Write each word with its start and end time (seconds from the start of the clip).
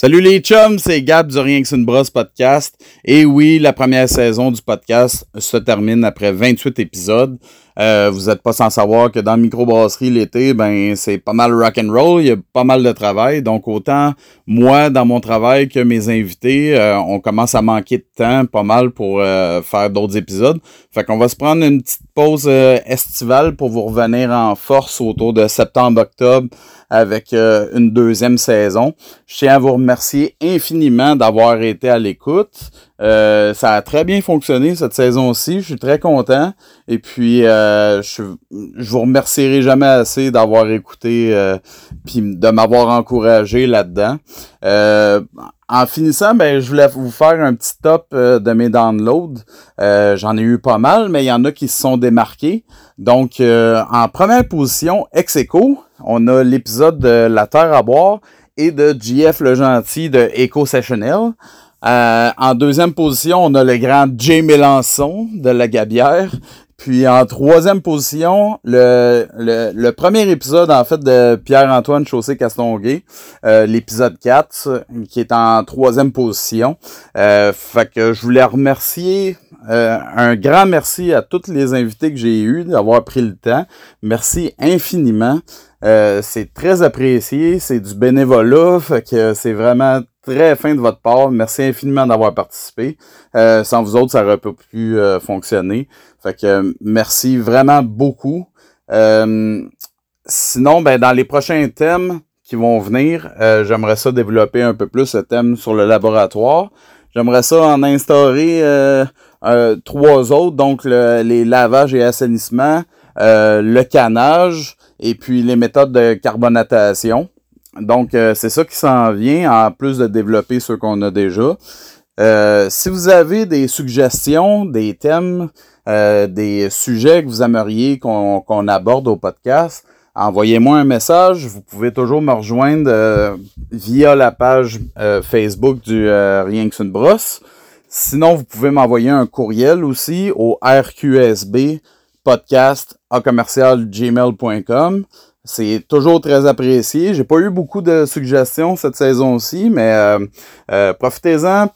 Salut 0.00 0.20
les 0.20 0.38
chums, 0.38 0.78
c'est 0.78 1.02
Gab 1.02 1.26
du 1.26 1.40
Rien 1.40 1.60
que 1.60 1.66
c'est 1.66 1.74
une 1.74 1.84
brosse 1.84 2.08
podcast. 2.08 2.76
Et 3.04 3.24
oui, 3.24 3.58
la 3.58 3.72
première 3.72 4.08
saison 4.08 4.52
du 4.52 4.62
podcast 4.62 5.26
se 5.36 5.56
termine 5.56 6.04
après 6.04 6.30
28 6.30 6.78
épisodes. 6.78 7.36
Euh, 7.78 8.10
vous 8.12 8.26
n'êtes 8.26 8.42
pas 8.42 8.52
sans 8.52 8.70
savoir 8.70 9.12
que 9.12 9.20
dans 9.20 9.36
microbrasserie 9.36 10.10
l'été, 10.10 10.52
ben 10.52 10.96
c'est 10.96 11.18
pas 11.18 11.32
mal 11.32 11.54
rock 11.54 11.78
and 11.78 11.92
roll, 11.92 12.22
il 12.22 12.28
y 12.28 12.30
a 12.32 12.36
pas 12.52 12.64
mal 12.64 12.82
de 12.82 12.90
travail. 12.90 13.40
Donc 13.40 13.68
autant 13.68 14.14
moi 14.46 14.90
dans 14.90 15.04
mon 15.04 15.20
travail 15.20 15.68
que 15.68 15.78
mes 15.80 16.08
invités, 16.08 16.76
euh, 16.76 16.98
on 16.98 17.20
commence 17.20 17.54
à 17.54 17.62
manquer 17.62 17.98
de 17.98 18.06
temps 18.16 18.46
pas 18.46 18.64
mal 18.64 18.90
pour 18.90 19.20
euh, 19.20 19.62
faire 19.62 19.90
d'autres 19.90 20.16
épisodes. 20.16 20.58
Fait 20.90 21.04
qu'on 21.04 21.18
va 21.18 21.28
se 21.28 21.36
prendre 21.36 21.64
une 21.64 21.80
petite 21.82 22.02
pause 22.14 22.48
estivale 22.48 23.54
pour 23.54 23.68
vous 23.68 23.82
revenir 23.82 24.30
en 24.30 24.56
force 24.56 25.00
autour 25.00 25.32
de 25.32 25.46
septembre-octobre 25.46 26.48
avec 26.90 27.32
une 27.32 27.90
deuxième 27.92 28.38
saison. 28.38 28.94
Je 29.26 29.36
tiens 29.36 29.54
à 29.54 29.58
vous 29.58 29.74
remercier 29.74 30.34
infiniment 30.42 31.14
d'avoir 31.14 31.62
été 31.62 31.90
à 31.90 31.98
l'écoute. 31.98 32.70
Euh, 33.00 33.54
ça 33.54 33.74
a 33.74 33.82
très 33.82 34.04
bien 34.04 34.20
fonctionné 34.20 34.74
cette 34.74 34.94
saison-ci. 34.94 35.60
Je 35.60 35.66
suis 35.66 35.78
très 35.78 35.98
content. 35.98 36.52
Et 36.88 36.98
puis, 36.98 37.46
euh, 37.46 38.02
je, 38.02 38.22
je 38.50 38.90
vous 38.90 39.00
remercierai 39.00 39.62
jamais 39.62 39.86
assez 39.86 40.30
d'avoir 40.30 40.68
écouté 40.70 41.30
euh, 41.32 41.58
de 42.14 42.50
m'avoir 42.50 42.88
encouragé 42.88 43.66
là-dedans. 43.66 44.16
en 45.70 45.86
finissant, 45.86 46.34
ben, 46.34 46.60
je 46.60 46.68
voulais 46.68 46.88
vous 46.88 47.10
faire 47.10 47.40
un 47.40 47.54
petit 47.54 47.74
top 47.80 48.08
de 48.12 48.52
mes 48.52 48.68
downloads. 48.68 49.42
J'en 49.78 50.36
ai 50.36 50.42
eu 50.42 50.58
pas 50.58 50.78
mal, 50.78 51.08
mais 51.08 51.24
il 51.24 51.26
y 51.26 51.32
en 51.32 51.44
a 51.44 51.52
qui 51.52 51.68
se 51.68 51.80
sont 51.80 51.96
démarqués. 51.96 52.64
Donc, 52.96 53.40
en 53.40 54.08
première 54.08 54.48
position, 54.48 55.06
ex 55.12 55.36
-Echo, 55.36 55.76
on 56.04 56.26
a 56.26 56.42
l'épisode 56.42 56.98
de 56.98 57.26
La 57.28 57.46
Terre 57.46 57.72
à 57.72 57.82
boire 57.82 58.20
et 58.56 58.72
de 58.72 58.94
GF 58.98 59.40
le 59.40 59.54
Gentil 59.54 60.10
de 60.10 60.30
Eco 60.36 60.66
Sessionnel. 60.66 61.32
Euh, 61.84 62.30
en 62.36 62.54
deuxième 62.54 62.92
position, 62.92 63.44
on 63.44 63.54
a 63.54 63.62
le 63.62 63.76
grand 63.76 64.06
Jay 64.16 64.42
Mélenchon 64.42 65.28
de 65.32 65.50
la 65.50 65.68
Gabière. 65.68 66.30
Puis 66.78 67.08
en 67.08 67.26
troisième 67.26 67.82
position, 67.82 68.60
le, 68.62 69.90
premier 69.90 70.30
épisode 70.30 70.70
en 70.70 70.84
fait 70.84 71.00
de 71.00 71.34
Pierre-Antoine 71.34 72.06
Chaussé-Castonguay, 72.06 73.02
euh, 73.44 73.66
l'épisode 73.66 74.16
4, 74.20 74.86
qui 75.10 75.18
est 75.18 75.32
en 75.32 75.64
troisième 75.64 76.12
position. 76.12 76.76
Euh, 77.16 77.52
fait 77.52 77.92
que 77.92 78.12
je 78.12 78.22
voulais 78.22 78.44
remercier 78.44 79.36
euh, 79.68 79.98
un 80.14 80.36
grand 80.36 80.66
merci 80.66 81.12
à 81.12 81.22
tous 81.22 81.48
les 81.48 81.74
invités 81.74 82.12
que 82.12 82.16
j'ai 82.16 82.42
eus 82.42 82.62
d'avoir 82.62 83.02
pris 83.02 83.22
le 83.22 83.34
temps. 83.34 83.66
Merci 84.02 84.54
infiniment. 84.60 85.40
c'est 85.82 86.54
très 86.54 86.82
apprécié, 86.82 87.58
c'est 87.58 87.80
du 87.80 87.96
bénévolat, 87.96 88.78
fait 88.78 89.02
que 89.02 89.34
c'est 89.34 89.52
vraiment 89.52 90.00
très 90.28 90.56
fin 90.56 90.74
de 90.74 90.80
votre 90.80 91.00
part. 91.00 91.30
Merci 91.30 91.62
infiniment 91.62 92.06
d'avoir 92.06 92.34
participé. 92.34 92.96
Euh, 93.34 93.64
sans 93.64 93.82
vous 93.82 93.96
autres, 93.96 94.12
ça 94.12 94.24
aurait 94.24 94.38
pas 94.38 94.52
pu 94.70 94.98
euh, 94.98 95.20
fonctionner. 95.20 95.88
Fait 96.22 96.38
que 96.38 96.74
merci 96.80 97.36
vraiment 97.36 97.82
beaucoup. 97.82 98.46
Euh, 98.90 99.62
sinon, 100.26 100.82
ben, 100.82 100.98
dans 100.98 101.12
les 101.12 101.24
prochains 101.24 101.68
thèmes 101.68 102.20
qui 102.44 102.56
vont 102.56 102.78
venir, 102.78 103.30
j'aimerais 103.38 103.96
ça 103.96 104.10
développer 104.10 104.62
un 104.62 104.72
peu 104.72 104.86
plus 104.86 105.04
ce 105.04 105.18
thème 105.18 105.54
sur 105.56 105.74
le 105.74 105.84
laboratoire. 105.84 106.70
J'aimerais 107.14 107.42
ça 107.42 107.60
en 107.60 107.82
instaurer 107.82 108.62
trois 109.84 110.32
autres, 110.32 110.56
donc 110.56 110.86
les 110.86 111.44
lavages 111.44 111.92
et 111.92 112.02
assainissements, 112.02 112.84
le 113.18 113.82
canage 113.82 114.78
et 114.98 115.14
puis 115.14 115.42
les 115.42 115.56
méthodes 115.56 115.92
de 115.92 116.14
carbonatation. 116.14 117.28
Donc, 117.80 118.14
euh, 118.14 118.34
c'est 118.34 118.50
ça 118.50 118.64
qui 118.64 118.76
s'en 118.76 119.12
vient, 119.12 119.50
en 119.50 119.70
plus 119.70 119.98
de 119.98 120.06
développer 120.06 120.60
ceux 120.60 120.76
qu'on 120.76 121.00
a 121.02 121.10
déjà. 121.10 121.56
Euh, 122.20 122.66
si 122.70 122.88
vous 122.88 123.08
avez 123.08 123.46
des 123.46 123.68
suggestions, 123.68 124.64
des 124.64 124.94
thèmes, 124.94 125.48
euh, 125.88 126.26
des 126.26 126.68
sujets 126.70 127.22
que 127.22 127.28
vous 127.28 127.42
aimeriez 127.42 127.98
qu'on 127.98 128.68
aborde 128.68 129.06
au 129.08 129.16
podcast, 129.16 129.84
envoyez-moi 130.14 130.78
un 130.78 130.84
message. 130.84 131.46
Vous 131.46 131.62
pouvez 131.62 131.92
toujours 131.92 132.20
me 132.20 132.32
rejoindre 132.32 133.38
via 133.70 134.16
la 134.16 134.32
page 134.32 134.80
Facebook 135.22 135.80
du 135.80 136.08
Rien 136.10 136.68
que 136.68 136.82
une 136.82 136.90
brosse. 136.90 137.40
Sinon, 137.88 138.34
vous 138.34 138.44
pouvez 138.44 138.70
m'envoyer 138.70 139.10
un 139.10 139.26
courriel 139.26 139.84
aussi 139.84 140.30
au 140.34 140.58
rqsb 140.60 141.80
podcast 142.28 142.98
à 143.08 143.22
commercial 143.22 143.88
gmail.com. 143.88 145.06
C'est 145.44 145.82
toujours 145.88 146.20
très 146.20 146.44
apprécié. 146.44 147.14
J'ai 147.14 147.24
pas 147.24 147.38
eu 147.38 147.48
beaucoup 147.48 147.80
de 147.80 148.04
suggestions 148.04 148.76
cette 148.76 148.96
saison-ci, 148.96 149.70
mais 149.70 149.94
euh, 149.94 150.18
euh, 150.70 150.92
profitez-en 150.92 151.68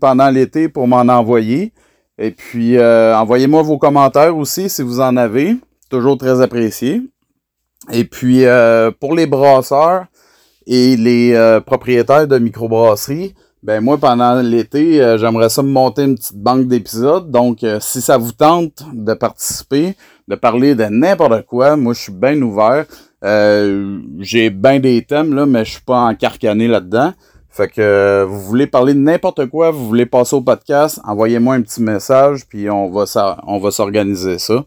pendant 0.00 0.28
l'été 0.28 0.68
pour 0.68 0.88
m'en 0.88 1.02
envoyer. 1.02 1.72
Et 2.18 2.32
puis, 2.32 2.78
euh, 2.78 3.16
envoyez-moi 3.16 3.62
vos 3.62 3.78
commentaires 3.78 4.36
aussi 4.36 4.68
si 4.68 4.82
vous 4.82 4.98
en 4.98 5.16
avez. 5.16 5.54
Toujours 5.88 6.18
très 6.18 6.40
apprécié. 6.40 7.00
Et 7.92 8.02
puis, 8.02 8.42
pour 8.98 9.14
les 9.14 9.26
brasseurs 9.26 10.06
et 10.66 10.96
les 10.96 11.60
propriétaires 11.64 12.26
de 12.26 12.38
microbrasseries, 12.40 13.36
ben 13.62 13.80
moi, 13.80 13.98
pendant 13.98 14.40
l'été, 14.40 15.16
j'aimerais 15.18 15.48
ça 15.48 15.62
me 15.62 15.68
monter 15.68 16.02
une 16.02 16.16
petite 16.16 16.36
banque 16.36 16.66
d'épisodes. 16.66 17.30
Donc, 17.30 17.64
si 17.80 18.00
ça 18.00 18.16
vous 18.16 18.32
tente 18.32 18.82
de 18.92 19.14
participer, 19.14 19.94
de 20.28 20.34
parler 20.34 20.74
de 20.74 20.84
n'importe 20.84 21.46
quoi, 21.46 21.76
moi, 21.76 21.94
je 21.94 22.00
suis 22.00 22.12
bien 22.12 22.40
ouvert. 22.42 22.86
Euh, 23.24 24.00
j'ai 24.18 24.50
bien 24.50 24.80
des 24.80 25.02
thèmes, 25.02 25.34
là, 25.34 25.46
mais 25.46 25.64
je 25.64 25.72
suis 25.72 25.82
pas 25.82 26.00
encarcané 26.00 26.68
là-dedans. 26.68 27.12
Fait 27.50 27.68
que 27.68 27.80
euh, 27.80 28.24
vous 28.26 28.40
voulez 28.40 28.66
parler 28.66 28.94
de 28.94 28.98
n'importe 28.98 29.46
quoi, 29.46 29.70
vous 29.70 29.86
voulez 29.86 30.06
passer 30.06 30.34
au 30.34 30.40
podcast, 30.40 31.00
envoyez-moi 31.04 31.54
un 31.54 31.60
petit 31.60 31.82
message, 31.82 32.46
puis 32.48 32.70
on 32.70 32.90
va 32.90 33.04
on 33.46 33.58
va 33.58 33.70
s'organiser 33.70 34.38
ça. 34.38 34.64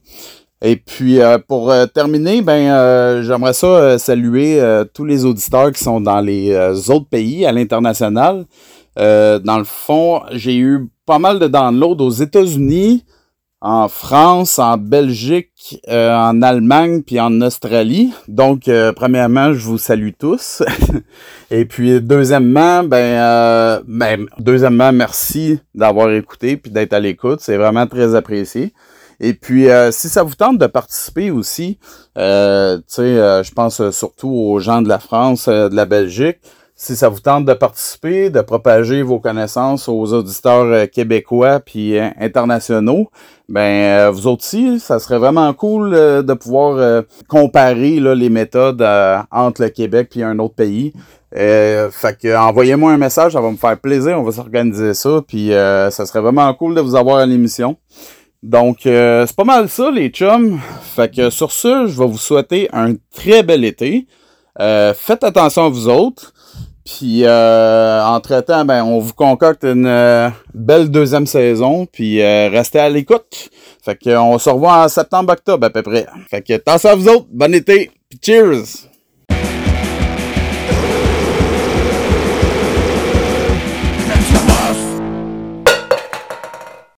Et 0.62 0.76
puis 0.76 1.20
euh, 1.20 1.40
pour 1.40 1.74
terminer, 1.94 2.44
ben 2.44 3.24
j'aimerais 3.24 3.54
ça 3.54 3.98
saluer 3.98 4.62
tous 4.94 5.04
les 5.04 5.26
auditeurs 5.26 5.72
qui 5.72 5.84
sont 5.84 6.00
dans 6.00 6.22
les 6.22 6.56
autres 6.92 7.10
pays 7.10 7.46
à 7.46 7.52
l'international. 7.52 8.46
Dans 8.96 9.58
le 9.58 9.64
fond, 9.64 10.22
j'ai 10.32 10.56
eu 10.58 10.90
pas 11.06 11.20
mal 11.20 11.40
de 11.40 11.48
downloads 11.48 12.04
aux 12.04 12.10
États-Unis, 12.10 13.04
en 13.68 13.88
France, 13.88 14.60
en 14.60 14.78
Belgique, 14.78 15.82
euh, 15.90 16.14
en 16.16 16.44
Allemagne, 16.44 17.02
puis 17.02 17.20
en 17.20 17.42
Australie. 17.42 18.14
Donc, 18.28 18.68
euh, 18.68 18.94
premièrement, 18.94 19.54
je 19.54 19.66
vous 19.66 19.80
salue 19.80 20.12
tous. 20.20 20.62
Et 21.52 21.66
puis, 21.66 22.00
deuxièmement, 22.00 22.84
ben, 22.84 22.98
euh, 22.98 23.82
ben, 23.88 24.28
deuxièmement, 24.38 24.92
merci 24.92 25.60
d'avoir 25.74 26.12
écouté 26.12 26.58
puis 26.58 26.72
d'être 26.72 26.94
à 26.94 27.00
l'écoute. 27.00 27.40
C'est 27.42 27.58
vraiment 27.58 27.88
très 27.88 28.14
apprécié. 28.14 28.72
Et 29.20 29.34
puis, 29.34 29.68
si 29.92 30.10
ça 30.10 30.24
vous 30.24 30.36
tente 30.36 30.58
de 30.58 30.68
participer 30.68 31.32
aussi, 31.32 31.80
tu 31.80 32.22
sais, 32.22 33.16
je 33.44 33.52
pense 33.54 33.90
surtout 33.92 34.30
aux 34.30 34.60
gens 34.60 34.82
de 34.82 34.90
la 34.90 35.00
France, 35.00 35.48
de 35.48 35.74
la 35.74 35.86
Belgique 35.86 36.38
si 36.78 36.98
ça 36.98 37.08
vous 37.08 37.22
tente 37.22 37.46
de 37.46 37.54
participer, 37.54 38.30
de 38.30 38.42
propager 38.42 39.02
vos 39.02 39.20
connaissances 39.20 39.88
aux 39.88 40.14
auditeurs 40.14 40.66
euh, 40.66 40.86
québécois 40.88 41.62
puis 41.62 41.98
euh, 41.98 42.10
internationaux, 42.20 43.10
ben 43.48 43.62
euh, 43.62 44.12
vous 44.12 44.28
aussi, 44.28 44.82
ça 44.82 45.00
serait 45.00 45.18
vraiment 45.18 45.54
cool 45.54 45.92
de 45.92 46.34
pouvoir 46.34 47.04
comparer 47.30 48.00
là, 48.00 48.14
les 48.14 48.30
méthodes 48.30 48.86
entre 49.32 49.62
le 49.62 49.70
Québec 49.70 50.10
puis 50.10 50.24
un 50.24 50.40
autre 50.40 50.56
pays. 50.56 50.94
fait 51.32 52.18
que 52.20 52.36
envoyez-moi 52.36 52.92
un 52.92 52.98
message, 52.98 53.34
ça 53.34 53.42
va 53.42 53.52
me 53.52 53.58
faire 53.58 53.80
plaisir, 53.80 54.20
on 54.20 54.24
va 54.24 54.32
s'organiser 54.32 54.96
ça, 54.96 55.22
puis 55.26 55.50
ça 55.52 56.06
serait 56.06 56.22
vraiment 56.22 56.52
cool 56.56 56.74
de 56.74 56.82
vous 56.82 56.96
avoir 56.96 57.18
à 57.18 57.26
l'émission. 57.28 57.78
Donc 58.42 58.80
c'est 58.84 59.36
pas 59.36 59.44
mal 59.44 59.70
ça 59.70 59.92
les 59.92 60.10
chums. 60.10 60.60
Fait 60.96 61.14
que 61.14 61.30
sur 61.30 61.52
ce, 61.52 61.86
je 61.86 62.00
vais 62.00 62.08
vous 62.08 62.18
souhaiter 62.18 62.68
un 62.74 62.96
très 63.14 63.44
bel 63.44 63.64
été. 63.64 64.08
faites 64.58 65.24
attention 65.24 65.66
à 65.66 65.70
vous 65.70 65.88
autres. 65.88 66.34
Puis 66.86 67.24
euh, 67.24 68.04
entre-temps, 68.04 68.64
ben, 68.64 68.84
on 68.84 69.00
vous 69.00 69.14
concocte 69.14 69.64
une 69.64 69.88
euh, 69.88 70.30
belle 70.54 70.90
deuxième 70.90 71.26
saison. 71.26 71.88
Puis 71.92 72.22
euh, 72.22 72.50
restez 72.50 72.80
à 72.80 72.90
l'écoute. 72.90 73.50
Fait 73.84 73.98
qu'on 74.02 74.38
se 74.38 74.50
revoit 74.50 74.86
en 74.86 74.88
septembre-octobre 74.88 75.66
à 75.66 75.70
peu 75.72 75.82
près. 75.82 76.06
Fait 76.30 76.42
que 76.42 76.54
attention 76.54 76.90
à 76.90 76.96
vous 76.96 77.08
autres. 77.10 77.28
Bon 77.32 77.54
été. 77.54 77.92
Puis 78.10 78.20
cheers! 78.24 78.95